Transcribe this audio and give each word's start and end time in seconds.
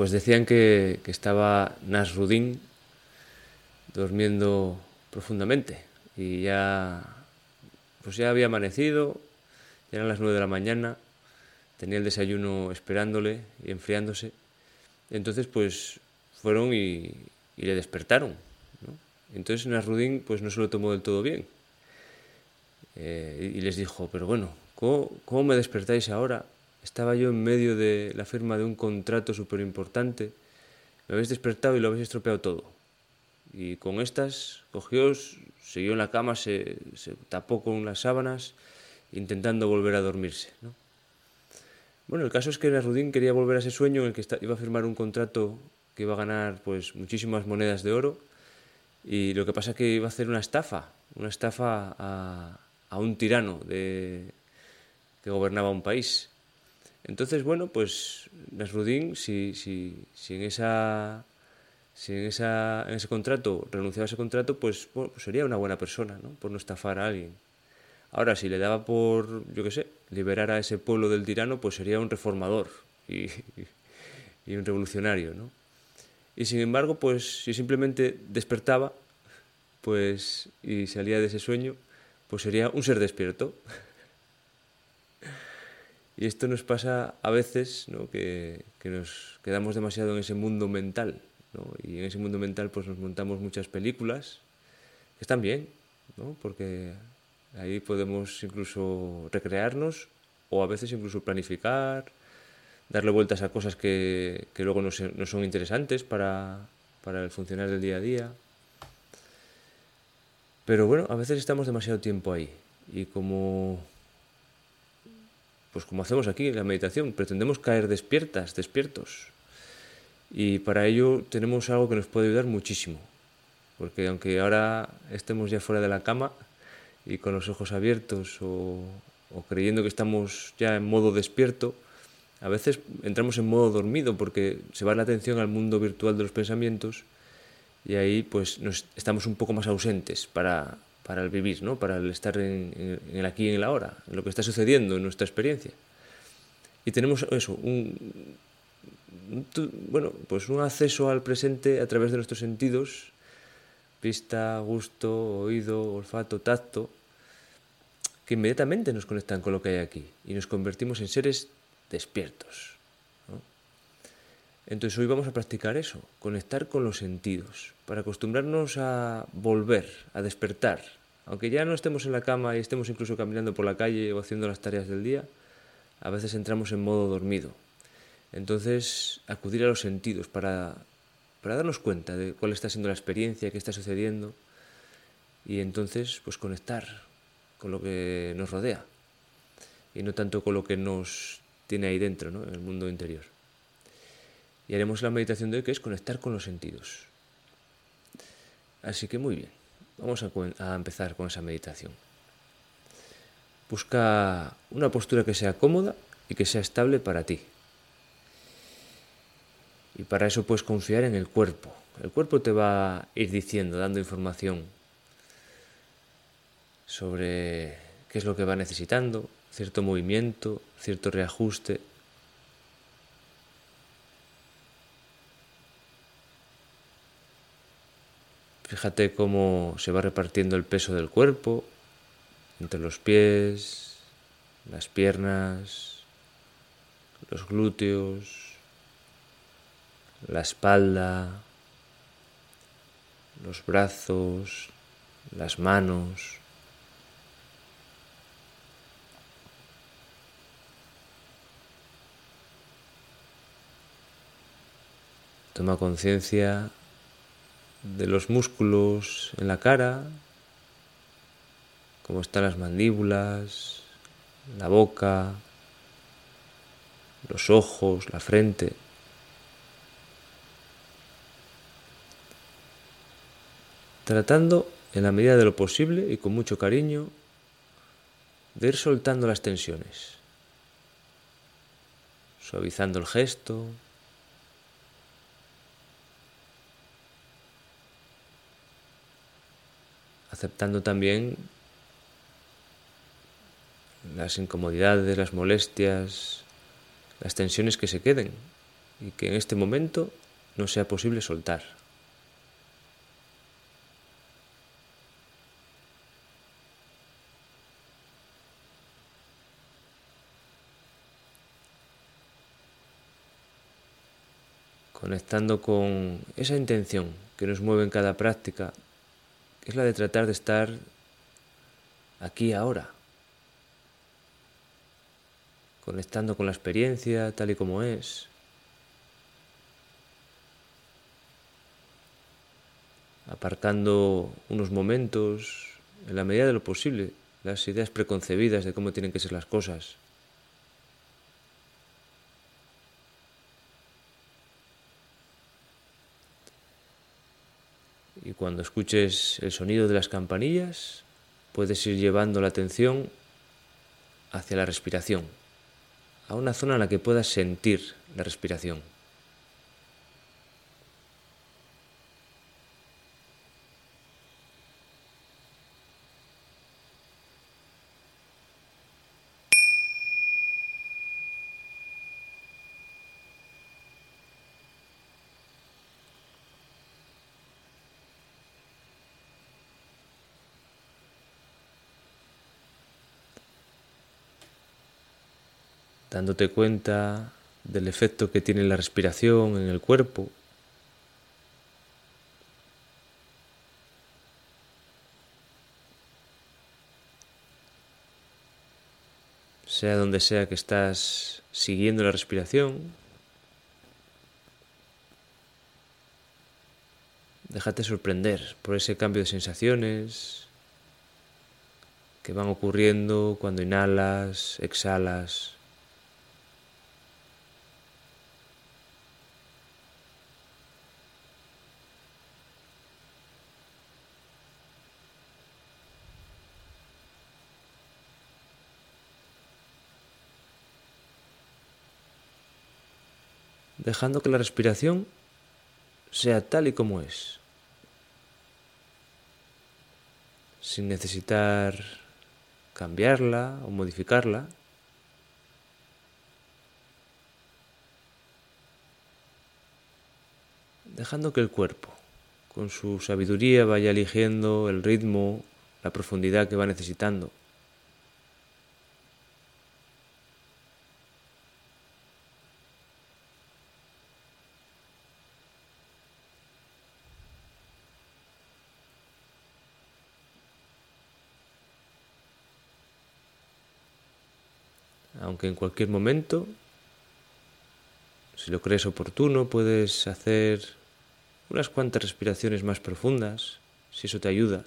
Pues 0.00 0.12
decían 0.12 0.46
que, 0.46 0.98
estaba 1.04 1.76
Nasruddin 1.86 2.58
durmiendo 3.92 4.80
profundamente 5.10 5.84
y 6.16 6.40
ya 6.40 7.04
pues 8.02 8.16
ya 8.16 8.30
había 8.30 8.46
amanecido, 8.46 9.20
ya 9.92 9.98
eran 9.98 10.08
las 10.08 10.18
nueve 10.18 10.32
de 10.32 10.40
la 10.40 10.46
mañana, 10.46 10.96
tenía 11.76 11.98
el 11.98 12.04
desayuno 12.04 12.72
esperándole 12.72 13.40
y 13.62 13.72
enfriándose. 13.72 14.32
Entonces 15.10 15.46
pues 15.46 16.00
fueron 16.40 16.72
y, 16.72 17.12
le 17.58 17.74
despertaron. 17.74 18.36
Entonces 19.34 19.66
Nasruddin 19.66 20.20
pues 20.20 20.40
no 20.40 20.50
se 20.50 20.60
lo 20.60 20.70
tomó 20.70 20.92
del 20.92 21.02
todo 21.02 21.20
bien 21.20 21.44
eh, 22.96 23.52
y 23.54 23.60
les 23.60 23.76
dijo, 23.76 24.08
pero 24.10 24.26
bueno, 24.26 24.48
¿cómo 24.76 25.44
me 25.44 25.56
despertáis 25.56 26.08
ahora? 26.08 26.46
Estaba 26.82 27.14
yo 27.14 27.30
en 27.30 27.42
medio 27.42 27.76
de 27.76 28.12
la 28.14 28.24
firma 28.24 28.56
de 28.56 28.64
un 28.64 28.74
contrato 28.74 29.34
súper 29.34 29.60
importante. 29.60 30.32
Me 31.08 31.14
habéis 31.14 31.28
despertado 31.28 31.76
y 31.76 31.80
lo 31.80 31.88
habéis 31.88 32.04
estropeado 32.04 32.40
todo. 32.40 32.64
Y 33.52 33.76
con 33.76 34.00
estas 34.00 34.62
cogió, 34.70 35.12
siguió 35.14 35.92
en 35.92 35.98
la 35.98 36.10
cama, 36.10 36.36
se, 36.36 36.78
tapó 37.28 37.62
con 37.62 37.84
las 37.84 38.00
sábanas, 38.00 38.54
intentando 39.12 39.68
volver 39.68 39.94
a 39.94 40.00
dormirse. 40.00 40.50
Bueno, 42.06 42.24
el 42.24 42.30
caso 42.30 42.50
es 42.50 42.58
que 42.58 42.80
Rudín 42.80 43.12
quería 43.12 43.32
volver 43.32 43.56
a 43.56 43.60
ese 43.60 43.70
sueño 43.70 44.02
en 44.02 44.08
el 44.08 44.12
que 44.12 44.24
iba 44.40 44.54
a 44.54 44.56
firmar 44.56 44.84
un 44.84 44.94
contrato 44.94 45.58
que 45.94 46.04
iba 46.04 46.14
a 46.14 46.16
ganar 46.16 46.62
pues 46.62 46.94
muchísimas 46.94 47.46
monedas 47.46 47.82
de 47.82 47.92
oro 47.92 48.18
y 49.04 49.34
lo 49.34 49.46
que 49.46 49.52
pasa 49.52 49.70
es 49.70 49.76
que 49.76 49.88
iba 49.88 50.06
a 50.06 50.08
hacer 50.08 50.28
una 50.28 50.40
estafa, 50.40 50.92
una 51.14 51.28
estafa 51.28 51.94
a, 51.98 52.58
a 52.88 52.98
un 52.98 53.16
tirano 53.16 53.60
de, 53.64 54.32
que 55.22 55.30
gobernaba 55.30 55.70
un 55.70 55.82
país. 55.82 56.29
Entonces, 57.04 57.42
bueno, 57.42 57.68
pues 57.68 58.28
Nasruddin, 58.50 59.16
si, 59.16 59.54
si, 59.54 60.04
si 60.14 60.34
en 60.34 60.42
esa 60.42 61.24
si 61.94 62.12
en, 62.12 62.24
esa, 62.24 62.86
en 62.88 62.94
ese 62.94 63.08
contrato 63.08 63.68
renunciaba 63.70 64.04
a 64.04 64.06
ese 64.06 64.16
contrato, 64.16 64.58
pues, 64.58 64.88
pues, 64.92 65.10
sería 65.18 65.44
una 65.44 65.56
buena 65.56 65.76
persona, 65.76 66.18
¿no? 66.22 66.30
Por 66.30 66.50
no 66.50 66.56
estafar 66.56 66.98
a 66.98 67.08
alguien. 67.08 67.34
Ahora, 68.12 68.36
si 68.36 68.48
le 68.48 68.58
daba 68.58 68.84
por, 68.84 69.44
yo 69.52 69.62
qué 69.62 69.70
sé, 69.70 69.86
liberar 70.10 70.50
a 70.50 70.58
ese 70.58 70.78
pueblo 70.78 71.08
del 71.08 71.24
tirano, 71.24 71.60
pues 71.60 71.74
sería 71.74 72.00
un 72.00 72.08
reformador 72.08 72.68
y, 73.06 73.26
y 74.46 74.56
un 74.56 74.64
revolucionario, 74.64 75.34
¿no? 75.34 75.50
Y 76.36 76.46
sin 76.46 76.60
embargo, 76.60 76.98
pues 76.98 77.42
si 77.44 77.52
simplemente 77.52 78.18
despertaba, 78.28 78.94
pues 79.82 80.48
y 80.62 80.86
salía 80.86 81.20
de 81.20 81.26
ese 81.26 81.38
sueño, 81.38 81.76
pues 82.28 82.42
sería 82.42 82.70
un 82.70 82.82
ser 82.82 82.98
despierto. 82.98 83.54
Y 86.20 86.26
esto 86.26 86.46
nos 86.48 86.62
pasa 86.62 87.14
a 87.22 87.30
veces, 87.30 87.86
que, 88.12 88.62
nos 88.84 89.40
quedamos 89.42 89.74
demasiado 89.74 90.12
en 90.12 90.18
ese 90.18 90.34
mundo 90.34 90.68
mental. 90.68 91.22
Y 91.82 91.96
en 91.96 92.04
ese 92.04 92.18
mundo 92.18 92.38
mental 92.38 92.70
pues 92.70 92.86
nos 92.86 92.98
montamos 92.98 93.40
muchas 93.40 93.68
películas, 93.68 94.40
que 95.16 95.24
están 95.24 95.40
bien, 95.40 95.66
porque 96.42 96.92
ahí 97.56 97.80
podemos 97.80 98.44
incluso 98.44 99.30
recrearnos 99.32 100.08
o 100.50 100.62
a 100.62 100.66
veces 100.66 100.92
incluso 100.92 101.24
planificar, 101.24 102.04
darle 102.90 103.12
vueltas 103.12 103.40
a 103.40 103.48
cosas 103.48 103.74
que, 103.74 104.46
que 104.52 104.62
luego 104.62 104.82
no, 104.82 104.90
no, 105.16 105.24
son 105.24 105.42
interesantes 105.42 106.04
para, 106.04 106.68
para 107.02 107.24
el 107.24 107.30
funcionar 107.30 107.70
del 107.70 107.80
día 107.80 107.96
a 107.96 108.00
día. 108.00 108.32
Pero 110.66 110.86
bueno, 110.86 111.06
a 111.08 111.14
veces 111.14 111.38
estamos 111.38 111.66
demasiado 111.66 111.98
tiempo 111.98 112.30
ahí 112.30 112.50
y 112.92 113.06
como 113.06 113.80
pues 115.72 115.84
como 115.84 116.02
hacemos 116.02 116.26
aquí 116.26 116.48
en 116.48 116.56
la 116.56 116.64
meditación, 116.64 117.12
pretendemos 117.12 117.58
caer 117.58 117.86
despiertas, 117.86 118.54
despiertos. 118.54 119.28
Y 120.30 120.60
para 120.60 120.86
ello 120.86 121.24
tenemos 121.28 121.70
algo 121.70 121.88
que 121.88 121.96
nos 121.96 122.06
puede 122.06 122.28
ayudar 122.28 122.46
muchísimo. 122.46 122.98
Porque 123.78 124.08
aunque 124.08 124.40
ahora 124.40 124.90
estemos 125.12 125.50
ya 125.50 125.60
fuera 125.60 125.80
de 125.80 125.88
la 125.88 126.00
cama 126.00 126.32
y 127.06 127.18
con 127.18 127.34
los 127.34 127.48
ojos 127.48 127.72
abiertos 127.72 128.38
o, 128.40 128.84
creyendo 129.48 129.82
que 129.82 129.88
estamos 129.88 130.54
ya 130.58 130.76
en 130.76 130.84
modo 130.84 131.12
despierto, 131.12 131.74
a 132.40 132.48
veces 132.48 132.80
entramos 133.02 133.38
en 133.38 133.46
modo 133.46 133.70
dormido 133.70 134.16
porque 134.16 134.58
se 134.72 134.84
va 134.84 134.94
la 134.94 135.04
atención 135.04 135.38
al 135.38 135.48
mundo 135.48 135.78
virtual 135.78 136.16
de 136.16 136.24
los 136.24 136.32
pensamientos 136.32 137.04
y 137.84 137.94
ahí 137.94 138.22
pues 138.22 138.58
nos, 138.58 138.86
estamos 138.96 139.26
un 139.26 139.36
poco 139.36 139.52
más 139.52 139.66
ausentes 139.66 140.26
para, 140.26 140.76
para 141.10 141.24
el 141.24 141.28
vivir, 141.28 141.60
¿no? 141.64 141.74
para 141.74 141.96
el 141.96 142.08
estar 142.08 142.38
en, 142.38 143.00
el 143.12 143.26
aquí 143.26 143.46
y 143.46 143.48
en 143.48 143.56
el 143.56 143.64
ahora, 143.64 143.96
en 144.08 144.14
lo 144.14 144.22
que 144.22 144.28
está 144.28 144.44
sucediendo 144.44 144.94
en 144.94 145.02
nuestra 145.02 145.24
experiencia. 145.24 145.72
Y 146.84 146.92
tenemos 146.92 147.26
eso, 147.32 147.54
un, 147.54 148.36
bueno, 149.88 150.12
pues 150.28 150.48
un 150.48 150.60
acceso 150.60 151.10
al 151.10 151.20
presente 151.20 151.80
a 151.80 151.88
través 151.88 152.12
de 152.12 152.18
nuestros 152.18 152.38
sentidos, 152.38 153.10
vista, 154.00 154.60
gusto, 154.60 155.40
oído, 155.40 155.94
olfato, 155.94 156.38
tacto, 156.40 156.88
que 158.24 158.34
inmediatamente 158.34 158.92
nos 158.92 159.04
conectan 159.04 159.40
con 159.40 159.52
lo 159.52 159.60
que 159.60 159.70
hay 159.70 159.78
aquí 159.78 160.06
y 160.24 160.32
nos 160.32 160.46
convertimos 160.46 161.00
en 161.00 161.08
seres 161.08 161.48
despiertos. 161.90 162.78
Entonces 164.68 164.96
hoy 164.96 165.06
vamos 165.06 165.26
a 165.26 165.32
practicar 165.32 165.76
eso, 165.76 165.98
conectar 166.20 166.68
con 166.68 166.84
los 166.84 166.98
sentidos, 166.98 167.72
para 167.84 168.02
acostumbrarnos 168.02 168.78
a 168.78 169.26
volver, 169.32 169.90
a 170.14 170.22
despertar, 170.22 170.99
aunque 171.26 171.50
ya 171.50 171.64
no 171.64 171.74
estemos 171.74 172.06
en 172.06 172.12
la 172.12 172.22
cama 172.22 172.56
y 172.56 172.60
estemos 172.60 172.88
incluso 172.88 173.16
caminando 173.16 173.54
por 173.54 173.64
la 173.64 173.76
calle 173.76 174.12
o 174.12 174.18
haciendo 174.18 174.48
las 174.48 174.60
tareas 174.60 174.88
del 174.88 175.04
día, 175.04 175.24
a 176.00 176.10
veces 176.10 176.34
entramos 176.34 176.72
en 176.72 176.82
modo 176.82 177.08
dormido. 177.08 177.52
Entonces, 178.32 179.20
acudir 179.26 179.64
a 179.64 179.66
los 179.66 179.80
sentidos 179.80 180.28
para, 180.28 180.76
para 181.42 181.56
darnos 181.56 181.78
cuenta 181.78 182.16
de 182.16 182.34
cuál 182.34 182.52
está 182.52 182.70
siendo 182.70 182.88
la 182.88 182.94
experiencia, 182.94 183.50
qué 183.50 183.58
está 183.58 183.72
sucediendo, 183.72 184.34
y 185.44 185.60
entonces, 185.60 186.20
pues 186.24 186.38
conectar 186.38 186.86
con 187.58 187.70
lo 187.70 187.80
que 187.80 188.34
nos 188.36 188.50
rodea, 188.50 188.84
y 189.94 190.02
no 190.02 190.14
tanto 190.14 190.42
con 190.42 190.54
lo 190.54 190.64
que 190.64 190.76
nos 190.76 191.40
tiene 191.66 191.88
ahí 191.88 191.98
dentro, 191.98 192.30
¿no? 192.30 192.42
en 192.44 192.54
el 192.54 192.60
mundo 192.60 192.88
interior. 192.88 193.24
Y 194.68 194.74
haremos 194.74 195.02
la 195.02 195.10
meditación 195.10 195.50
de 195.50 195.58
hoy 195.58 195.62
que 195.62 195.72
es 195.72 195.80
conectar 195.80 196.20
con 196.20 196.32
los 196.32 196.44
sentidos. 196.44 197.06
Así 198.82 199.08
que 199.08 199.18
muy 199.18 199.36
bien. 199.36 199.59
Vamos 200.00 200.22
a, 200.22 200.74
empezar 200.74 201.14
con 201.14 201.26
esa 201.26 201.42
meditación. 201.42 201.92
Busca 203.68 204.56
una 204.70 204.88
postura 204.88 205.24
que 205.24 205.34
sea 205.34 205.52
cómoda 205.52 205.94
y 206.28 206.34
que 206.34 206.46
sea 206.46 206.62
estable 206.62 206.98
para 206.98 207.24
ti. 207.24 207.40
Y 209.98 210.04
para 210.04 210.26
eso 210.26 210.44
puedes 210.44 210.62
confiar 210.62 211.04
en 211.04 211.14
el 211.14 211.28
cuerpo. 211.28 211.74
El 212.02 212.10
cuerpo 212.10 212.40
te 212.40 212.50
va 212.50 212.96
a 212.96 213.08
ir 213.14 213.30
diciendo, 213.30 213.78
dando 213.78 213.98
información 213.98 214.64
sobre 216.86 217.76
qué 218.08 218.18
es 218.18 218.24
lo 218.24 218.34
que 218.34 218.44
va 218.44 218.56
necesitando, 218.56 219.28
cierto 219.52 219.82
movimiento, 219.82 220.62
cierto 220.80 221.10
reajuste. 221.10 221.80
Fíjate 228.70 229.12
cómo 229.12 229.74
se 229.78 229.90
va 229.90 230.00
repartiendo 230.00 230.54
el 230.54 230.62
peso 230.62 230.94
del 230.94 231.10
cuerpo 231.10 231.64
entre 232.60 232.78
los 232.78 233.00
pies, 233.00 233.96
las 234.70 234.86
piernas, 234.86 236.04
los 237.30 237.48
glúteos, 237.48 238.54
la 240.28 240.40
espalda, 240.42 241.42
los 243.44 243.66
brazos, 243.66 244.68
las 245.36 245.58
manos. 245.58 246.36
Toma 255.54 255.76
conciencia 255.76 256.70
de 257.82 258.06
los 258.06 258.30
músculos 258.30 259.32
en 259.38 259.48
la 259.48 259.58
cara, 259.58 260.04
cómo 262.06 262.20
están 262.20 262.44
las 262.44 262.58
mandíbulas, 262.58 263.82
la 264.58 264.68
boca, 264.68 265.32
los 267.28 267.50
ojos, 267.50 268.10
la 268.12 268.20
frente. 268.20 268.72
Tratando, 274.04 274.68
en 274.92 275.04
la 275.04 275.12
medida 275.12 275.36
de 275.36 275.44
lo 275.44 275.54
posible 275.54 276.12
y 276.12 276.16
con 276.16 276.34
mucho 276.34 276.58
cariño, 276.58 277.08
de 278.56 278.68
ir 278.68 278.76
soltando 278.76 279.28
las 279.28 279.40
tensiones, 279.40 280.14
suavizando 282.42 282.98
el 282.98 283.06
gesto, 283.06 283.66
aceptando 290.40 290.82
también 290.82 291.36
las 294.16 294.38
incomodidades, 294.38 295.18
las 295.18 295.34
molestias, 295.34 296.40
las 297.20 297.34
tensiones 297.34 297.76
que 297.76 297.86
se 297.86 298.00
queden 298.00 298.30
y 299.02 299.10
que 299.10 299.28
en 299.28 299.34
este 299.34 299.54
momento 299.54 300.10
no 300.56 300.66
sea 300.66 300.88
posible 300.88 301.20
soltar. 301.20 301.62
Conectando 314.94 315.60
con 315.60 316.20
esa 316.38 316.56
intención 316.56 317.12
que 317.36 317.46
nos 317.46 317.60
mueve 317.60 317.84
en 317.84 317.90
cada 317.90 318.16
práctica, 318.16 318.72
es 319.70 319.76
la 319.76 319.84
de 319.84 319.94
tratar 319.94 320.26
de 320.26 320.32
estar 320.32 320.68
aquí 322.20 322.52
ahora. 322.52 322.90
conectando 325.84 326.36
con 326.36 326.46
la 326.46 326.52
experiencia 326.52 327.32
tal 327.32 327.50
y 327.50 327.56
como 327.56 327.82
es. 327.82 328.28
aparcando 333.26 334.32
unos 334.48 334.70
momentos, 334.70 335.78
en 336.08 336.16
la 336.16 336.24
medida 336.24 336.46
de 336.46 336.52
lo 336.52 336.64
posible, 336.64 337.12
las 337.44 337.66
ideas 337.68 337.88
preconcebidas 337.88 338.64
de 338.64 338.74
cómo 338.74 338.92
tienen 338.92 339.12
que 339.12 339.20
ser 339.20 339.32
las 339.32 339.46
cosas. 339.46 339.94
Cuando 348.40 348.62
escuches 348.62 349.38
el 349.42 349.52
sonido 349.52 349.86
de 349.86 349.92
las 349.92 350.08
campanillas, 350.08 351.04
puedes 351.52 351.86
ir 351.86 351.98
llevando 351.98 352.40
la 352.40 352.48
atención 352.48 353.10
hacia 354.32 354.56
la 354.56 354.64
respiración 354.64 355.26
a 356.26 356.36
una 356.36 356.54
zona 356.54 356.72
en 356.72 356.80
la 356.80 356.88
que 356.88 356.98
puedas 356.98 357.26
sentir 357.26 357.92
la 358.16 358.22
respiración. 358.22 358.80
Dándote 386.10 386.48
cuenta 386.48 387.32
del 387.64 387.88
efecto 387.88 388.30
que 388.30 388.40
tiene 388.40 388.64
la 388.64 388.76
respiración 388.76 389.56
en 389.56 389.68
el 389.68 389.80
cuerpo. 389.80 390.28
Sea 399.66 399.96
donde 399.96 400.20
sea 400.20 400.46
que 400.48 400.54
estás 400.54 401.42
siguiendo 401.52 402.02
la 402.02 402.12
respiración, 402.12 402.92
déjate 407.48 407.84
sorprender 407.84 408.56
por 408.62 408.76
ese 408.76 408.96
cambio 408.96 409.22
de 409.22 409.26
sensaciones 409.26 410.46
que 412.22 412.32
van 412.32 412.48
ocurriendo 412.48 413.38
cuando 413.40 413.62
inhalas, 413.62 414.58
exhalas. 414.60 415.59
Dejando 433.90 434.20
que 434.20 434.28
la 434.28 434.38
respiración 434.38 435.04
sea 436.12 436.48
tal 436.48 436.68
y 436.68 436.72
como 436.72 437.00
es, 437.00 437.40
sin 440.60 440.86
necesitar 440.86 441.74
cambiarla 442.72 443.58
o 443.66 443.70
modificarla. 443.70 444.46
Dejando 450.84 451.32
que 451.32 451.40
el 451.40 451.50
cuerpo, 451.50 451.92
con 452.54 452.70
su 452.70 453.00
sabiduría, 453.00 453.64
vaya 453.64 453.90
eligiendo 453.90 454.68
el 454.68 454.84
ritmo, 454.84 455.42
la 455.82 455.90
profundidad 455.90 456.48
que 456.48 456.54
va 456.54 456.66
necesitando. 456.66 457.32
Aunque 475.40 475.48
en 475.48 475.54
cualquier 475.54 475.88
momento, 475.88 476.46
si 478.36 478.50
lo 478.50 478.60
crees 478.60 478.84
oportuno, 478.84 479.48
puedes 479.48 480.06
hacer 480.06 480.60
unas 481.48 481.70
cuantas 481.70 482.02
respiraciones 482.02 482.62
más 482.62 482.78
profundas, 482.78 483.56
si 483.90 484.06
eso 484.06 484.20
te 484.20 484.28
ayuda. 484.28 484.64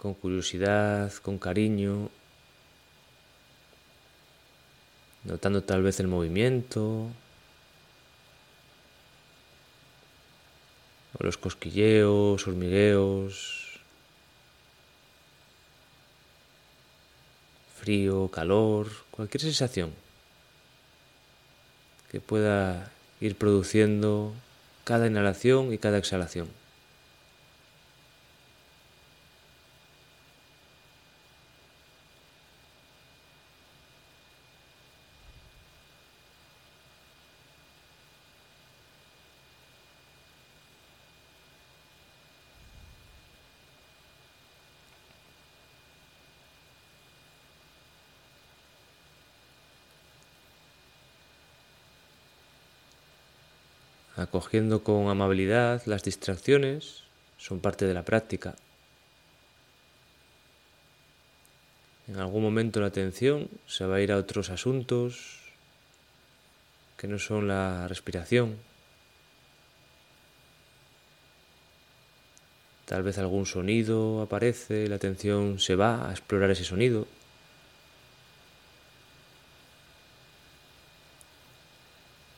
Con 0.00 0.14
curiosidad, 0.14 1.12
con 1.22 1.38
cariño, 1.38 2.10
notando 5.24 5.62
tal 5.62 5.82
vez 5.82 5.98
el 6.00 6.06
movimiento, 6.06 7.08
o 11.18 11.24
los 11.24 11.36
cosquilleos, 11.36 12.46
hormigueos, 12.46 13.80
frío, 17.80 18.28
calor, 18.28 18.88
cualquier 19.10 19.40
sensación 19.42 19.92
que 22.10 22.20
pueda 22.20 22.90
ir 23.20 23.36
produciendo 23.36 24.32
cada 24.84 25.06
inhalación 25.06 25.72
y 25.72 25.78
cada 25.78 25.98
exhalación. 25.98 26.48
Acogiendo 54.38 54.84
con 54.84 55.08
amabilidad 55.08 55.82
las 55.86 56.04
distracciones, 56.04 57.02
son 57.38 57.60
parte 57.60 57.86
de 57.86 57.94
la 57.94 58.04
práctica. 58.04 58.54
En 62.06 62.18
algún 62.18 62.42
momento 62.42 62.80
la 62.80 62.86
atención 62.86 63.48
se 63.66 63.84
va 63.84 63.96
a 63.96 64.00
ir 64.00 64.12
a 64.12 64.16
otros 64.16 64.50
asuntos 64.50 65.40
que 66.96 67.08
no 67.08 67.18
son 67.18 67.48
la 67.48 67.86
respiración. 67.88 68.56
Tal 72.86 73.02
vez 73.02 73.18
algún 73.18 73.44
sonido 73.44 74.22
aparece 74.22 74.88
la 74.88 74.96
atención 74.96 75.58
se 75.58 75.74
va 75.74 76.08
a 76.08 76.12
explorar 76.12 76.50
ese 76.50 76.64
sonido. 76.64 77.06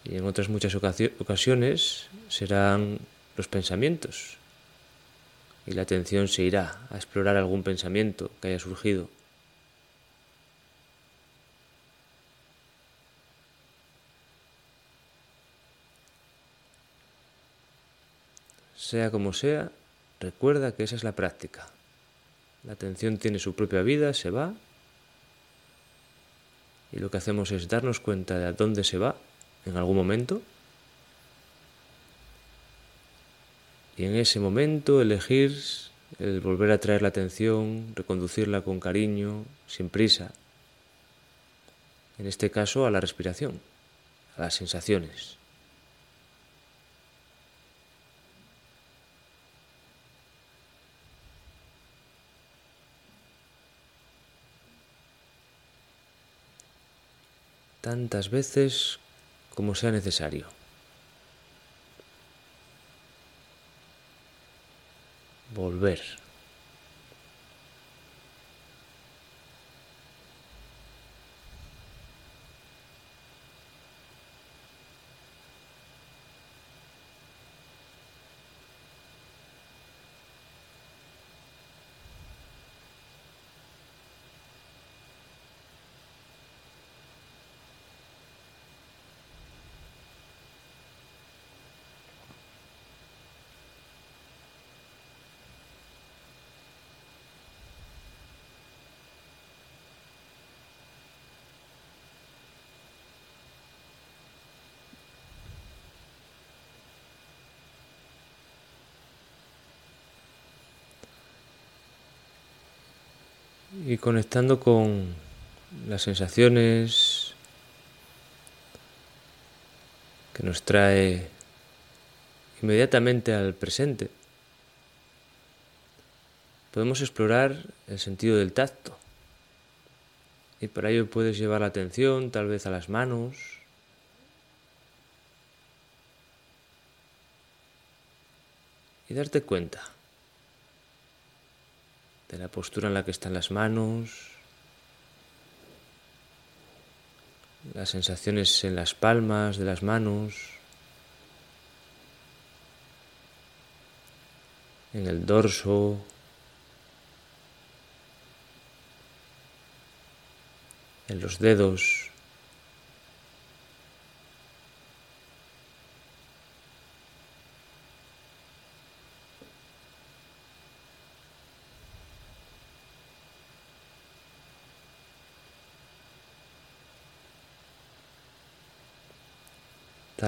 Y 0.04 0.16
en 0.16 0.19
otras 0.30 0.48
muchas 0.48 0.74
ocasiones 0.74 2.06
serán 2.28 2.98
los 3.36 3.48
pensamientos. 3.48 4.36
Y 5.66 5.72
la 5.72 5.82
atención 5.82 6.28
se 6.28 6.42
irá 6.42 6.80
a 6.90 6.96
explorar 6.96 7.36
algún 7.36 7.62
pensamiento 7.62 8.30
que 8.40 8.48
haya 8.48 8.58
surgido. 8.58 9.08
Sea 18.76 19.10
como 19.10 19.32
sea, 19.32 19.70
recuerda 20.18 20.74
que 20.74 20.84
esa 20.84 20.96
es 20.96 21.04
la 21.04 21.12
práctica. 21.12 21.68
La 22.64 22.72
atención 22.72 23.18
tiene 23.18 23.38
su 23.38 23.54
propia 23.54 23.82
vida, 23.82 24.14
se 24.14 24.30
va, 24.30 24.54
y 26.92 26.98
lo 26.98 27.10
que 27.10 27.18
hacemos 27.18 27.52
es 27.52 27.68
darnos 27.68 28.00
cuenta 28.00 28.38
de 28.38 28.46
a 28.46 28.52
dónde 28.52 28.82
se 28.82 28.98
va 28.98 29.16
en 29.66 29.76
algún 29.76 29.96
momento, 29.96 30.42
y 33.96 34.04
en 34.04 34.16
ese 34.16 34.40
momento 34.40 35.02
elegir 35.02 35.56
el 36.18 36.40
volver 36.40 36.70
a 36.70 36.78
traer 36.78 37.02
la 37.02 37.08
atención, 37.08 37.92
reconducirla 37.94 38.62
con 38.62 38.80
cariño, 38.80 39.44
sin 39.66 39.90
prisa, 39.90 40.32
en 42.18 42.26
este 42.26 42.50
caso 42.50 42.86
a 42.86 42.90
la 42.90 43.00
respiración, 43.00 43.60
a 44.36 44.42
las 44.42 44.54
sensaciones. 44.54 45.40
tantas 57.80 58.30
veces 58.30 58.99
como 59.60 59.74
sea 59.74 59.90
necesario. 59.90 60.46
Volver. 65.54 66.00
Y 113.90 113.98
conectando 113.98 114.60
con 114.60 115.16
las 115.88 116.02
sensaciones 116.02 117.34
que 120.32 120.44
nos 120.44 120.62
trae 120.62 121.26
inmediatamente 122.62 123.34
al 123.34 123.52
presente, 123.52 124.08
podemos 126.70 127.00
explorar 127.00 127.64
el 127.88 127.98
sentido 127.98 128.36
del 128.36 128.52
tacto. 128.52 128.96
Y 130.60 130.68
para 130.68 130.90
ello 130.90 131.10
puedes 131.10 131.36
llevar 131.36 131.62
la 131.62 131.66
atención 131.66 132.30
tal 132.30 132.46
vez 132.46 132.66
a 132.66 132.70
las 132.70 132.88
manos, 132.88 133.34
y 139.08 139.14
darte 139.14 139.42
cuenta 139.42 139.82
de 142.30 142.38
la 142.38 142.48
postura 142.48 142.88
en 142.88 142.94
la 142.94 143.04
que 143.04 143.10
están 143.10 143.34
las 143.34 143.50
manos, 143.50 144.10
las 147.74 147.90
sensaciones 147.90 148.62
en 148.64 148.76
las 148.76 148.94
palmas 148.94 149.56
de 149.56 149.64
las 149.64 149.82
manos, 149.82 150.34
en 154.92 155.06
el 155.08 155.26
dorso, 155.26 155.98
en 161.08 161.20
los 161.20 161.38
dedos. 161.40 162.09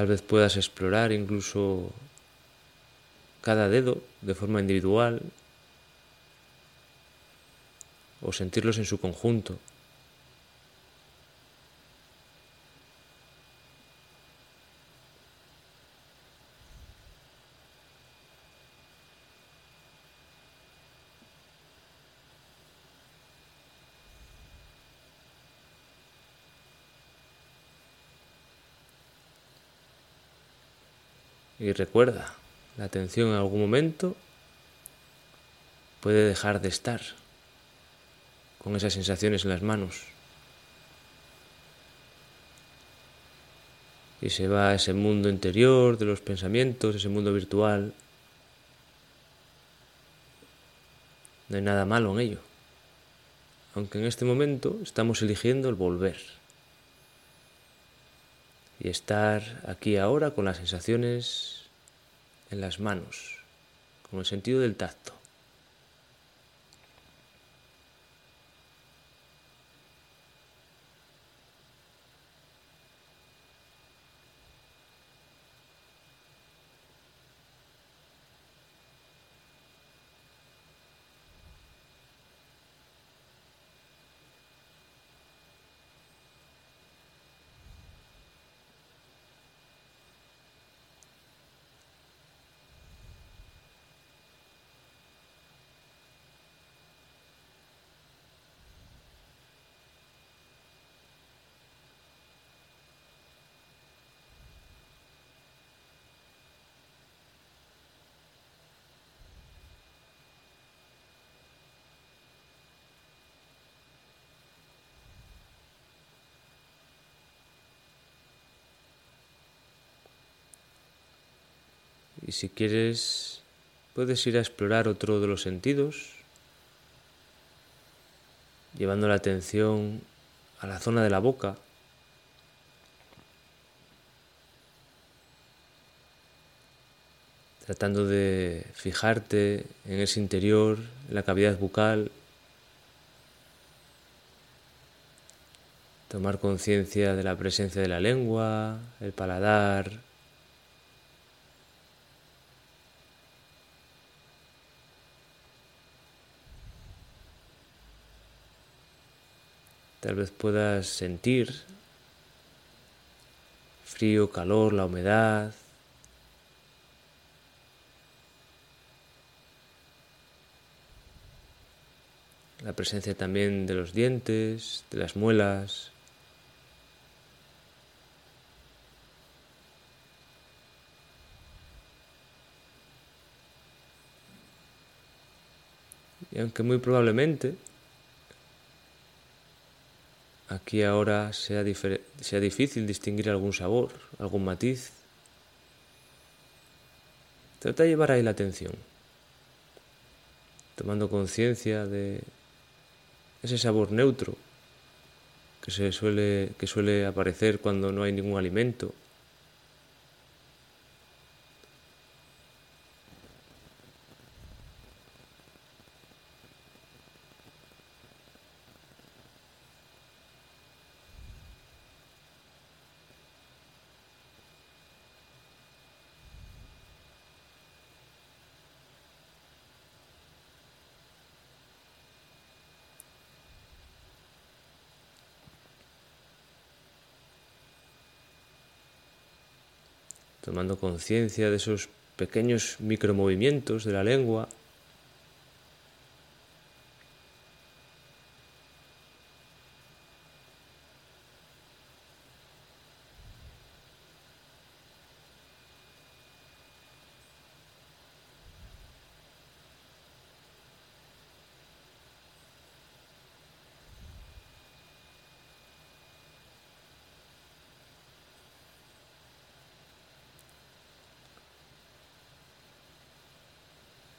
Tal 0.03 0.09
vez 0.09 0.21
puedas 0.21 0.57
explorar 0.57 1.13
incluso 1.13 1.93
cada 3.41 3.69
dedo 3.69 4.03
de 4.21 4.35
forma 4.35 4.59
individual 4.59 5.23
o 8.21 8.33
sentirlos 8.33 8.79
en 8.79 8.85
su 8.85 8.99
conjunto. 8.99 9.61
Y 31.59 31.73
recuerda, 31.73 32.35
la 32.77 32.85
atención 32.85 33.29
en 33.29 33.35
algún 33.35 33.61
momento 33.61 34.17
puede 36.01 36.27
dejar 36.27 36.61
de 36.61 36.69
estar 36.69 37.01
con 38.59 38.77
esas 38.77 38.93
sensaciones 38.93 39.45
en 39.45 39.51
las 39.51 39.63
manos. 39.63 40.03
Y 44.21 44.31
se 44.31 44.47
va 44.49 44.71
a 44.71 44.75
ese 44.75 44.93
mundo 44.93 45.29
interior 45.29 45.99
de 45.99 46.05
los 46.05 46.21
pensamientos, 46.21 46.95
ese 46.95 47.09
mundo 47.09 47.33
virtual. 47.33 47.93
No 51.49 51.57
hay 51.57 51.63
nada 51.63 51.85
malo 51.85 52.13
en 52.13 52.21
ello. 52.21 52.39
Aunque 53.75 53.99
en 53.99 54.05
este 54.05 54.25
momento 54.25 54.79
estamos 54.83 55.23
eligiendo 55.23 55.69
el 55.69 55.75
volver 55.75 56.42
y 58.81 58.89
estar 58.89 59.63
aquí 59.67 59.97
ahora 59.97 60.33
con 60.33 60.45
las 60.45 60.59
sensaciones 60.59 61.65
en 62.51 62.61
las 62.61 62.81
manos, 62.81 63.39
con 64.11 64.21
el 64.21 64.27
sentido 64.27 64.61
del 64.61 64.77
tacto. 64.77 65.22
Y 122.33 122.35
si 122.35 122.49
quieres, 122.49 123.43
puedes 123.93 124.27
ir 124.27 124.39
a 124.39 124.41
explorar 124.41 124.89
otro 124.89 125.21
de 125.21 125.27
los 125.27 125.43
sentidos, 125.43 126.13
llevando 128.75 129.07
la 129.07 129.17
atención 129.17 130.01
a 130.59 130.67
la 130.67 130.81
zona 130.81 131.05
de 131.05 131.11
la 131.11 131.19
boca. 131.19 131.57
tratando 137.67 138.07
de 138.07 138.67
fijarte 138.75 139.65
en 139.87 140.01
ese 140.01 140.19
interior, 140.19 140.79
en 141.09 141.15
la 141.15 141.23
cavidad 141.23 141.57
bucal, 141.59 142.11
tomar 146.09 146.41
conciencia 146.41 147.15
de 147.15 147.23
la 147.23 147.37
presencia 147.37 147.81
de 147.81 147.89
la 147.89 148.01
lengua, 148.01 148.79
el 149.01 149.13
paladar, 149.13 150.01
Tal 160.03 160.17
vez 160.17 160.33
puedas 160.33 160.89
sentir 160.89 161.55
frío, 163.85 164.33
calor, 164.33 164.73
la 164.73 164.87
humedad. 164.87 165.55
La 172.65 172.73
presencia 172.73 173.15
también 173.15 173.65
de 173.65 173.75
los 173.75 173.93
dientes, 173.93 174.85
de 174.91 174.99
las 174.99 175.15
muelas. 175.15 175.93
Y 186.33 186.41
aunque 186.41 186.65
muy 186.65 186.79
probablemente 186.79 187.55
aquí 190.55 190.83
ahora 190.83 191.33
sea, 191.33 191.65
sea 192.21 192.41
difícil 192.41 192.87
distinguir 192.87 193.31
algún 193.31 193.53
sabor, 193.53 193.91
algún 194.19 194.45
matiz, 194.45 194.91
trata 197.59 197.83
de 197.83 197.91
llevar 197.91 198.13
ahí 198.13 198.23
la 198.23 198.31
atención, 198.31 198.73
tomando 200.77 201.09
conciencia 201.09 201.87
de 201.87 202.21
ese 203.43 203.59
sabor 203.59 203.93
neutro 203.93 204.37
que, 205.63 205.71
se 205.71 205.93
suele, 205.93 206.53
que 206.59 206.67
suele 206.67 207.07
aparecer 207.07 207.61
cuando 207.61 207.93
no 207.93 208.03
hay 208.03 208.13
ningún 208.13 208.39
alimento 208.39 208.95
tomando 240.53 240.77
conciencia 240.77 241.49
de 241.49 241.57
esos 241.57 241.89
pequeños 242.17 242.77
micromovimientos 242.79 243.85
de 243.85 243.93
la 243.95 244.05
lengua. 244.05 244.51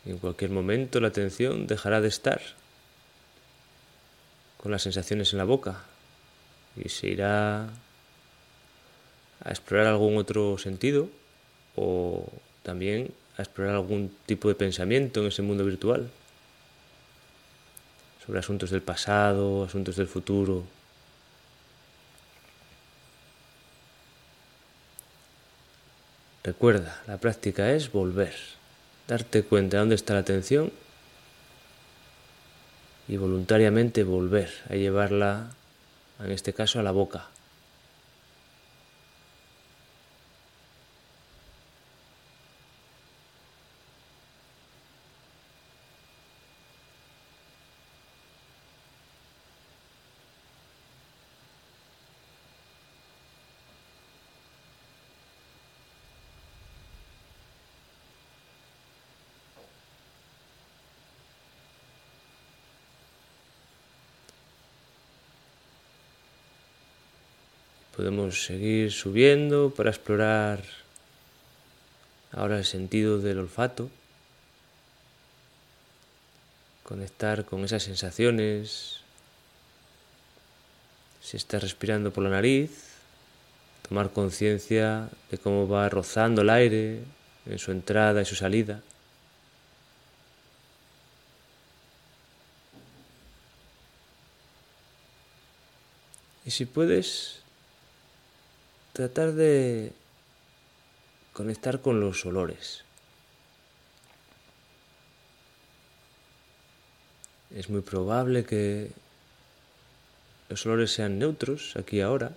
En 0.06 0.18
cualquier 0.18 0.52
momento 0.52 1.00
la 1.00 1.08
atención 1.08 1.66
dejará 1.66 2.02
de 2.02 2.10
estar 2.10 2.42
con 4.58 4.72
las 4.72 4.82
sensaciones 4.82 5.32
en 5.34 5.40
la 5.40 5.46
boca 5.46 5.84
y 6.76 6.90
se 6.90 7.08
irá 7.08 7.64
a 9.44 9.50
explorar 9.50 9.88
algún 9.88 10.18
otro 10.18 10.58
sentido 10.58 11.10
o 11.76 12.28
también 12.64 13.14
a 13.38 13.42
explorar 13.42 13.76
algún 13.76 14.16
tipo 14.26 14.48
de 14.48 14.56
pensamiento 14.56 15.22
en 15.22 15.28
ese 15.28 15.42
mundo 15.42 15.66
virtual 15.66 16.10
sobre 18.26 18.40
asuntos 18.40 18.70
del 18.72 18.82
pasado, 18.82 19.64
asuntos 19.64 19.98
del 19.98 20.08
futuro. 20.08 20.64
Recuerda, 26.44 27.02
la 27.08 27.18
práctica 27.18 27.72
es 27.72 27.92
volver 27.92 28.34
darte 29.08 29.44
cuenta 29.44 29.78
de 29.78 29.80
dónde 29.82 29.96
está 29.96 30.14
la 30.14 30.20
atención 30.20 30.72
y 33.08 33.18
voluntariamente 33.18 34.04
volver 34.04 34.50
a 34.70 34.76
llevarla, 34.76 35.50
en 36.24 36.32
este 36.32 36.54
caso, 36.54 36.80
a 36.80 36.84
la 36.84 36.92
boca. 36.92 37.28
Podemos 67.96 68.46
seguir 68.46 68.92
subiendo 68.92 69.70
para 69.70 69.92
explorar 69.92 70.64
ahora 72.32 72.58
el 72.58 72.66
sentido 72.66 73.20
del 73.20 73.38
olfato, 73.38 73.90
conectar 76.84 77.46
con 77.46 77.64
esas 77.64 77.84
sensaciones, 77.84 78.98
si 81.22 81.38
estás 81.38 81.62
respirando 81.62 82.12
por 82.12 82.24
la 82.24 82.32
nariz, 82.32 82.72
tomar 83.88 84.12
conciencia 84.12 85.08
de 85.30 85.38
cómo 85.38 85.68
va 85.68 85.88
rozando 85.88 86.42
el 86.42 86.50
aire 86.50 87.04
en 87.46 87.60
su 87.60 87.72
entrada 87.72 88.24
y 88.24 88.26
su 88.26 88.36
salida. 88.36 88.82
Y 96.44 96.52
si 96.52 96.66
puedes, 96.66 97.43
tratar 98.94 99.34
de 99.34 99.92
conectar 101.34 101.82
con 101.82 102.00
los 102.00 102.26
olores. 102.26 102.84
Es 107.50 107.70
muy 107.70 107.82
probable 107.82 108.46
que 108.46 108.92
los 110.50 110.66
olores 110.66 110.92
sean 110.92 111.18
neutros 111.18 111.76
aquí 111.76 112.02
ahora, 112.02 112.32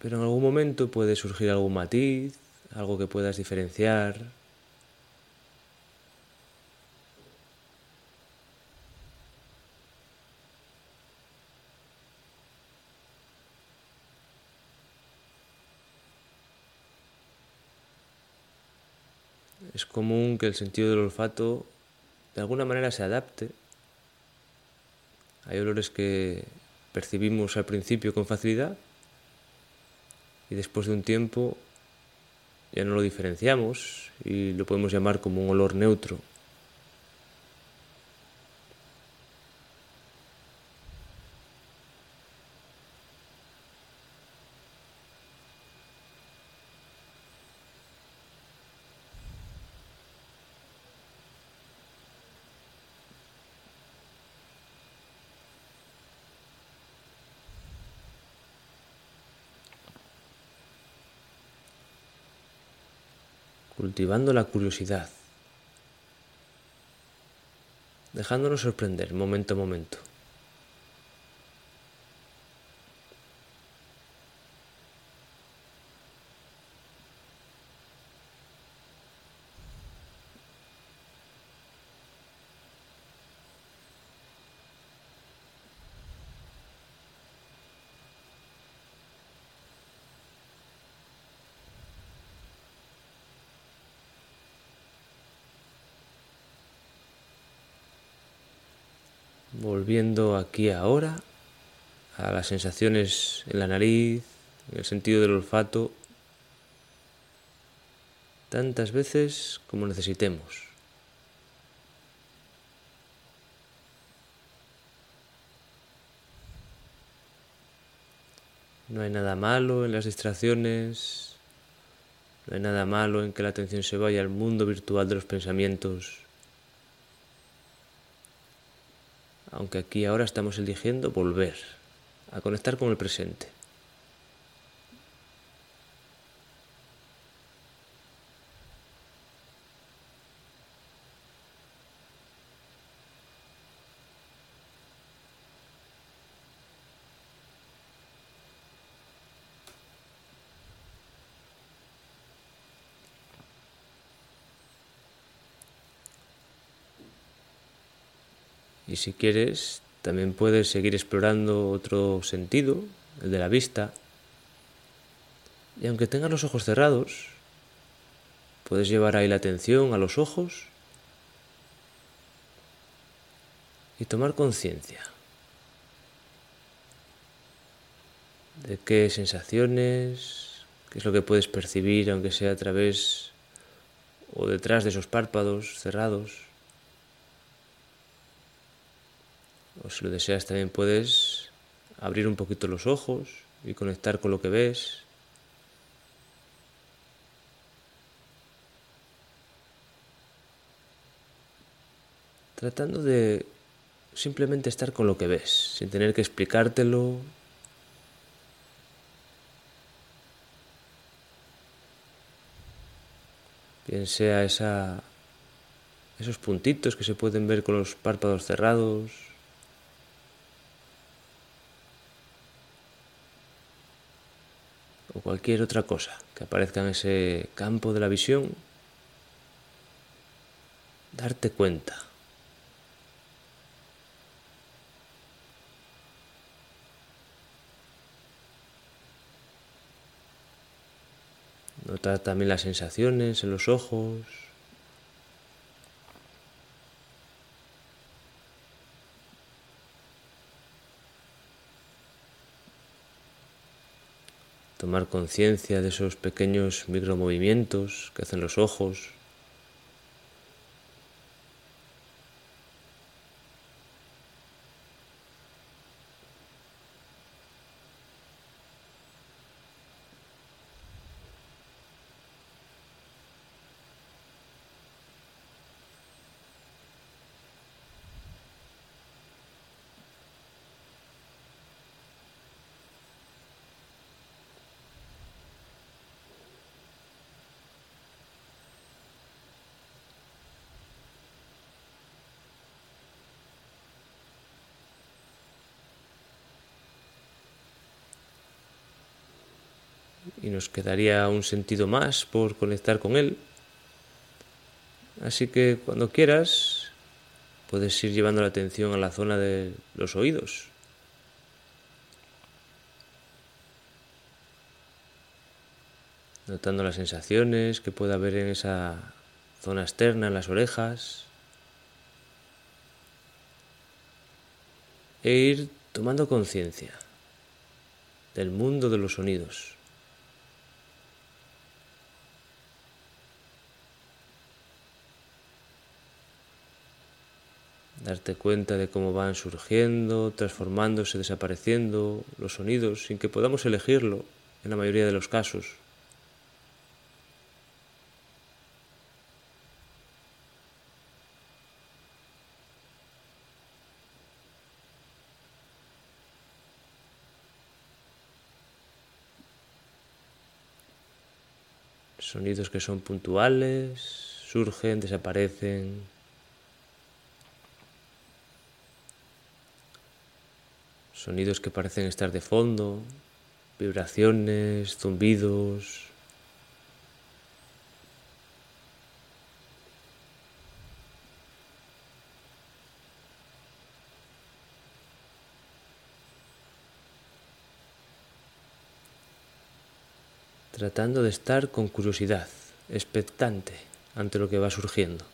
pero 0.00 0.18
en 0.18 0.22
algún 0.22 0.42
momento 0.42 0.90
puede 0.90 1.16
surgir 1.16 1.50
algún 1.50 1.74
matiz, 1.74 2.38
algo 2.74 2.98
que 2.98 3.06
puedas 3.06 3.36
diferenciar, 3.36 4.30
Es 19.80 19.86
común 20.00 20.38
que 20.38 20.46
el 20.46 20.54
sentido 20.54 20.88
del 20.88 21.00
olfato 21.00 21.66
de 22.34 22.40
alguna 22.40 22.64
manera 22.64 22.90
se 22.90 23.02
adapte. 23.02 23.50
Hay 25.44 25.58
olores 25.58 25.90
que 25.90 26.44
percibimos 26.92 27.58
al 27.58 27.66
principio 27.66 28.14
con 28.14 28.24
facilidad 28.24 28.78
y 30.48 30.54
después 30.54 30.86
de 30.86 30.94
un 30.94 31.02
tiempo 31.02 31.58
ya 32.72 32.82
no 32.84 32.94
lo 32.94 33.02
diferenciamos 33.02 34.10
y 34.24 34.54
lo 34.54 34.64
podemos 34.64 34.90
llamar 34.90 35.20
como 35.20 35.44
un 35.44 35.50
olor 35.50 35.74
neutro. 35.74 36.16
Cultivando 63.80 64.34
la 64.34 64.44
curiosidad, 64.44 65.08
dejándonos 68.12 68.60
sorprender 68.60 69.14
momento 69.14 69.54
a 69.54 69.56
momento. 69.56 70.09
Volviendo 99.90 100.36
aquí 100.36 100.70
ahora 100.70 101.16
a 102.16 102.30
las 102.30 102.46
sensaciones 102.46 103.42
en 103.48 103.58
la 103.58 103.66
nariz, 103.66 104.22
en 104.70 104.78
el 104.78 104.84
sentido 104.84 105.20
del 105.20 105.32
olfato, 105.32 105.90
tantas 108.50 108.92
veces 108.92 109.60
como 109.66 109.88
necesitemos. 109.88 110.68
No 118.86 119.02
hay 119.02 119.10
nada 119.10 119.34
malo 119.34 119.84
en 119.84 119.90
las 119.90 120.04
distracciones, 120.04 121.34
no 122.46 122.54
hay 122.54 122.60
nada 122.60 122.86
malo 122.86 123.24
en 123.24 123.32
que 123.32 123.42
la 123.42 123.48
atención 123.48 123.82
se 123.82 123.96
vaya 123.96 124.20
al 124.20 124.28
mundo 124.28 124.66
virtual 124.66 125.08
de 125.08 125.16
los 125.16 125.24
pensamientos 125.24 126.29
aunque 129.52 129.78
aquí 129.78 130.04
ahora 130.04 130.24
estamos 130.24 130.58
eligiendo 130.58 131.10
volver 131.10 131.54
a 132.32 132.40
conectar 132.40 132.76
con 132.76 132.90
el 132.90 132.96
presente. 132.96 133.48
Si 159.00 159.12
quieres, 159.12 159.82
también 160.02 160.32
puedes 160.32 160.70
seguir 160.70 160.94
explorando 160.94 161.70
otro 161.70 162.22
sentido, 162.22 162.84
el 163.22 163.30
de 163.30 163.38
la 163.38 163.48
vista. 163.48 163.92
Y 165.80 165.86
aunque 165.86 166.06
tengas 166.06 166.30
los 166.30 166.44
ojos 166.44 166.64
cerrados, 166.64 167.28
puedes 168.64 168.88
llevar 168.88 169.16
ahí 169.16 169.28
la 169.28 169.36
atención 169.36 169.94
a 169.94 169.98
los 169.98 170.18
ojos 170.18 170.64
y 173.98 174.04
tomar 174.04 174.34
conciencia 174.34 175.00
de 178.66 178.78
qué 178.78 179.08
sensaciones, 179.10 180.64
qué 180.90 180.98
es 180.98 181.04
lo 181.04 181.12
que 181.12 181.22
puedes 181.22 181.48
percibir, 181.48 182.10
aunque 182.10 182.30
sea 182.30 182.52
a 182.52 182.56
través 182.56 183.30
o 184.34 184.46
detrás 184.46 184.84
de 184.84 184.90
esos 184.90 185.06
párpados 185.06 185.78
cerrados. 185.78 186.49
O 189.82 189.90
si 189.90 190.04
lo 190.04 190.10
deseas 190.10 190.46
también 190.46 190.68
puedes 190.68 191.48
abrir 192.00 192.26
un 192.28 192.36
poquito 192.36 192.66
los 192.66 192.86
ojos 192.86 193.28
y 193.64 193.74
conectar 193.74 194.20
con 194.20 194.30
lo 194.30 194.40
que 194.40 194.48
ves. 194.48 194.98
Tratando 202.56 203.02
de 203.02 203.46
simplemente 204.14 204.68
estar 204.68 204.92
con 204.92 205.06
lo 205.06 205.16
que 205.16 205.26
ves, 205.26 205.76
sin 205.78 205.88
tener 205.88 206.12
que 206.12 206.20
explicártelo. 206.20 207.16
Bien 213.86 214.06
sea 214.06 214.44
esa, 214.44 215.02
esos 216.18 216.36
puntitos 216.36 216.96
que 216.96 217.04
se 217.04 217.14
pueden 217.14 217.48
ver 217.48 217.62
con 217.62 217.78
los 217.78 217.94
párpados 217.94 218.44
cerrados, 218.44 219.29
o 225.14 225.20
cualquier 225.20 225.62
otra 225.62 225.82
cosa 225.82 226.18
que 226.34 226.44
aparezca 226.44 226.80
en 226.80 226.88
ese 226.88 227.48
campo 227.54 227.92
de 227.92 228.00
la 228.00 228.08
visión, 228.08 228.50
darte 231.12 231.50
cuenta. 231.50 231.96
Notar 241.86 242.18
también 242.20 242.48
las 242.48 242.60
sensaciones 242.60 243.42
en 243.42 243.50
los 243.50 243.68
ojos. 243.68 244.49
Tomar 254.90 255.06
conciencia 255.06 255.82
de 255.82 255.88
esos 255.90 256.16
pequeños 256.16 256.88
micromovimientos 256.88 258.10
que 258.12 258.22
hacen 258.22 258.40
los 258.40 258.58
ojos, 258.58 259.10
y 300.42 300.50
nos 300.50 300.68
quedaría 300.68 301.28
un 301.28 301.42
sentido 301.42 301.86
más 301.86 302.24
por 302.24 302.56
conectar 302.56 302.98
con 302.98 303.16
Él. 303.16 303.36
Así 305.22 305.48
que 305.48 305.78
cuando 305.84 306.08
quieras 306.08 306.90
puedes 307.68 308.02
ir 308.02 308.12
llevando 308.12 308.40
la 308.40 308.48
atención 308.48 308.92
a 308.92 308.96
la 308.96 309.10
zona 309.10 309.36
de 309.36 309.72
los 309.94 310.16
oídos. 310.16 310.66
Notando 316.46 316.82
las 316.82 316.96
sensaciones 316.96 317.80
que 317.80 317.92
pueda 317.92 318.14
haber 318.14 318.34
en 318.34 318.48
esa 318.48 318.96
zona 319.62 319.82
externa, 319.82 320.28
en 320.28 320.34
las 320.34 320.48
orejas. 320.48 321.26
E 325.22 325.32
ir 325.32 325.68
tomando 325.92 326.28
conciencia 326.28 326.92
del 328.34 328.50
mundo 328.50 328.88
de 328.88 328.98
los 328.98 329.14
sonidos. 329.14 329.79
Darte 338.00 338.34
cuenta 338.34 338.76
de 338.76 338.88
cómo 338.88 339.12
van 339.12 339.34
surgiendo, 339.34 340.32
transformándose, 340.34 341.18
desapareciendo 341.18 342.24
los 342.38 342.54
sonidos 342.54 343.04
sin 343.04 343.18
que 343.18 343.28
podamos 343.28 343.66
elegirlo 343.66 344.24
en 344.64 344.70
la 344.70 344.76
mayoría 344.76 345.06
de 345.06 345.12
los 345.12 345.28
casos. 345.28 345.74
Sonidos 362.18 362.70
que 362.70 362.80
son 362.80 363.00
puntuales, 363.00 364.00
surgen, 364.46 365.00
desaparecen, 365.00 366.00
sonidos 371.20 371.60
que 371.60 371.70
parecen 371.70 372.06
estar 372.06 372.32
de 372.32 372.40
fondo, 372.40 373.02
vibraciones, 373.78 374.96
zumbidos. 374.96 376.06
Tratando 390.72 391.22
de 391.22 391.28
estar 391.28 391.68
con 391.68 391.88
curiosidad, 391.88 392.48
expectante 392.88 393.74
ante 394.14 394.38
lo 394.38 394.48
que 394.48 394.58
va 394.58 394.70
surgiendo. 394.70 395.26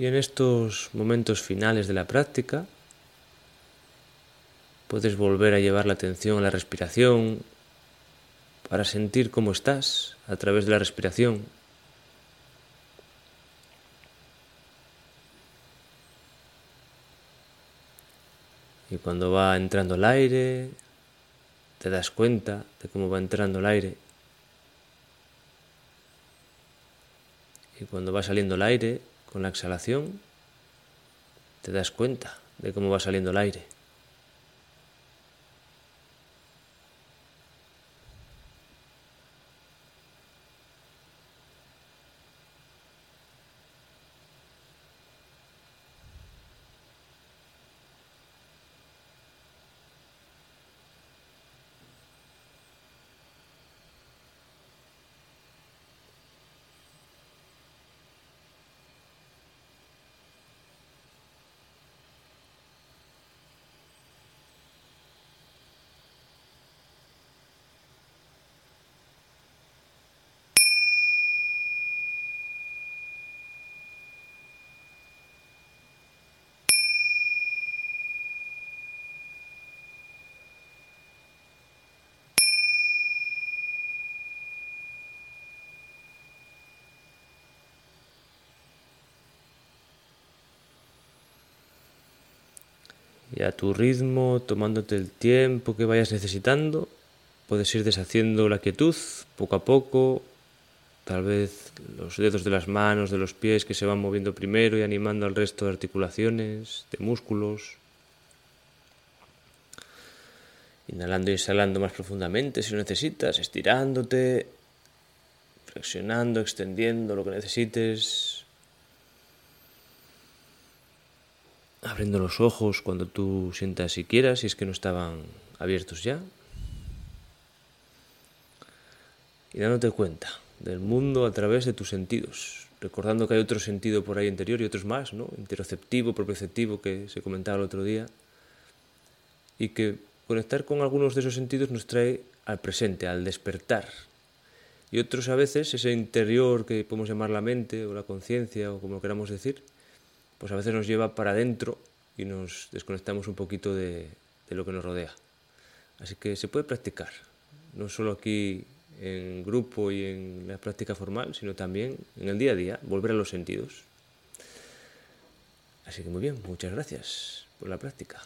Y 0.00 0.06
en 0.06 0.14
estos 0.14 0.88
momentos 0.94 1.42
finales 1.42 1.86
de 1.86 1.92
la 1.92 2.06
práctica, 2.06 2.64
puedes 4.88 5.14
volver 5.14 5.52
a 5.52 5.60
llevar 5.60 5.84
la 5.84 5.92
atención 5.92 6.38
a 6.38 6.40
la 6.40 6.48
respiración 6.48 7.42
para 8.70 8.86
sentir 8.86 9.30
cómo 9.30 9.52
estás 9.52 10.16
a 10.26 10.36
través 10.36 10.64
de 10.64 10.70
la 10.70 10.78
respiración. 10.78 11.44
Y 18.88 18.96
cuando 18.96 19.32
va 19.32 19.54
entrando 19.54 19.96
el 19.96 20.04
aire, 20.06 20.70
te 21.78 21.90
das 21.90 22.10
cuenta 22.10 22.64
de 22.82 22.88
cómo 22.88 23.10
va 23.10 23.18
entrando 23.18 23.58
el 23.58 23.66
aire. 23.66 23.98
Y 27.78 27.84
cuando 27.84 28.14
va 28.14 28.22
saliendo 28.22 28.54
el 28.54 28.62
aire, 28.62 29.02
con 29.32 29.42
la 29.42 29.48
exhalación 29.48 30.20
te 31.62 31.72
das 31.72 31.90
cuenta 31.90 32.38
de 32.58 32.72
cómo 32.72 32.90
va 32.90 33.00
saliendo 33.00 33.30
el 33.30 33.36
aire. 33.36 33.64
A 93.44 93.52
tu 93.52 93.74
ritmo, 93.74 94.40
tomándote 94.40 94.96
el 94.96 95.10
tiempo 95.10 95.76
que 95.76 95.84
vayas 95.84 96.12
necesitando, 96.12 96.88
puedes 97.48 97.74
ir 97.74 97.84
deshaciendo 97.84 98.48
la 98.48 98.58
quietud 98.58 98.94
poco 99.36 99.56
a 99.56 99.64
poco, 99.64 100.22
tal 101.04 101.24
vez 101.24 101.72
los 101.98 102.16
dedos 102.16 102.44
de 102.44 102.50
las 102.50 102.68
manos, 102.68 103.10
de 103.10 103.18
los 103.18 103.34
pies 103.34 103.64
que 103.64 103.74
se 103.74 103.86
van 103.86 103.98
moviendo 103.98 104.34
primero 104.34 104.78
y 104.78 104.82
animando 104.82 105.26
al 105.26 105.34
resto 105.34 105.64
de 105.64 105.72
articulaciones, 105.72 106.86
de 106.92 107.04
músculos. 107.04 107.76
Inhalando 110.86 111.32
y 111.32 111.34
exhalando 111.34 111.80
más 111.80 111.92
profundamente 111.92 112.62
si 112.62 112.70
lo 112.70 112.78
necesitas, 112.78 113.40
estirándote, 113.40 114.46
flexionando, 115.66 116.40
extendiendo 116.40 117.16
lo 117.16 117.24
que 117.24 117.30
necesites, 117.30 118.29
abriendo 121.82 122.18
los 122.18 122.40
ojos 122.40 122.82
cuando 122.82 123.06
tú 123.06 123.52
sientas 123.54 123.96
y 123.98 124.04
quieras, 124.04 124.40
si 124.40 124.46
es 124.46 124.56
que 124.56 124.66
no 124.66 124.72
estaban 124.72 125.22
abiertos 125.58 126.02
ya. 126.02 126.20
Y 129.52 129.58
dándote 129.58 129.90
cuenta 129.90 130.28
del 130.60 130.78
mundo 130.78 131.26
a 131.26 131.32
través 131.32 131.64
de 131.64 131.72
tus 131.72 131.88
sentidos, 131.88 132.66
recordando 132.80 133.26
que 133.26 133.34
hay 133.34 133.40
otro 133.40 133.58
sentido 133.58 134.04
por 134.04 134.18
ahí 134.18 134.28
interior 134.28 134.60
y 134.60 134.64
otros 134.64 134.84
más, 134.84 135.12
¿no? 135.12 135.28
Interoceptivo, 135.38 136.14
propioceptivo, 136.14 136.80
que 136.80 137.08
se 137.08 137.22
comentaba 137.22 137.58
el 137.58 137.64
otro 137.64 137.82
día, 137.82 138.06
y 139.58 139.70
que 139.70 139.96
conectar 140.26 140.64
con 140.64 140.80
algunos 140.80 141.14
de 141.14 141.22
esos 141.22 141.34
sentidos 141.34 141.70
nos 141.70 141.86
trae 141.86 142.22
al 142.44 142.60
presente, 142.60 143.06
al 143.06 143.24
despertar. 143.24 143.88
Y 144.90 144.98
otros 144.98 145.28
a 145.28 145.36
veces, 145.36 145.72
ese 145.74 145.92
interior 145.92 146.66
que 146.66 146.84
podemos 146.84 147.08
llamar 147.08 147.30
la 147.30 147.40
mente 147.40 147.86
o 147.86 147.94
la 147.94 148.02
conciencia 148.02 148.72
o 148.72 148.80
como 148.80 149.00
queramos 149.00 149.30
decir, 149.30 149.62
pues 150.40 150.50
a 150.52 150.56
veces 150.56 150.72
nos 150.72 150.86
lleva 150.86 151.14
para 151.14 151.32
adentro 151.32 151.76
y 152.16 152.24
nos 152.24 152.68
desconectamos 152.72 153.28
un 153.28 153.34
poquito 153.34 153.74
de, 153.74 154.08
de 154.48 154.56
lo 154.56 154.64
que 154.64 154.72
nos 154.72 154.82
rodea. 154.82 155.12
Así 155.98 156.16
que 156.16 156.34
se 156.34 156.48
puede 156.48 156.64
practicar, 156.64 157.10
no 157.74 157.90
solo 157.90 158.12
aquí 158.12 158.64
en 159.02 159.44
grupo 159.44 159.90
y 159.90 160.04
en 160.06 160.44
la 160.48 160.56
práctica 160.56 160.94
formal, 160.94 161.34
sino 161.34 161.54
también 161.54 161.98
en 162.18 162.28
el 162.28 162.38
día 162.38 162.52
a 162.52 162.54
día, 162.54 162.80
volver 162.82 163.12
a 163.12 163.14
los 163.14 163.28
sentidos. 163.28 163.84
Así 165.84 166.02
que 166.02 166.08
muy 166.08 166.22
bien, 166.22 166.40
muchas 166.46 166.72
gracias 166.72 167.44
por 167.58 167.68
la 167.68 167.76
práctica. 167.76 168.22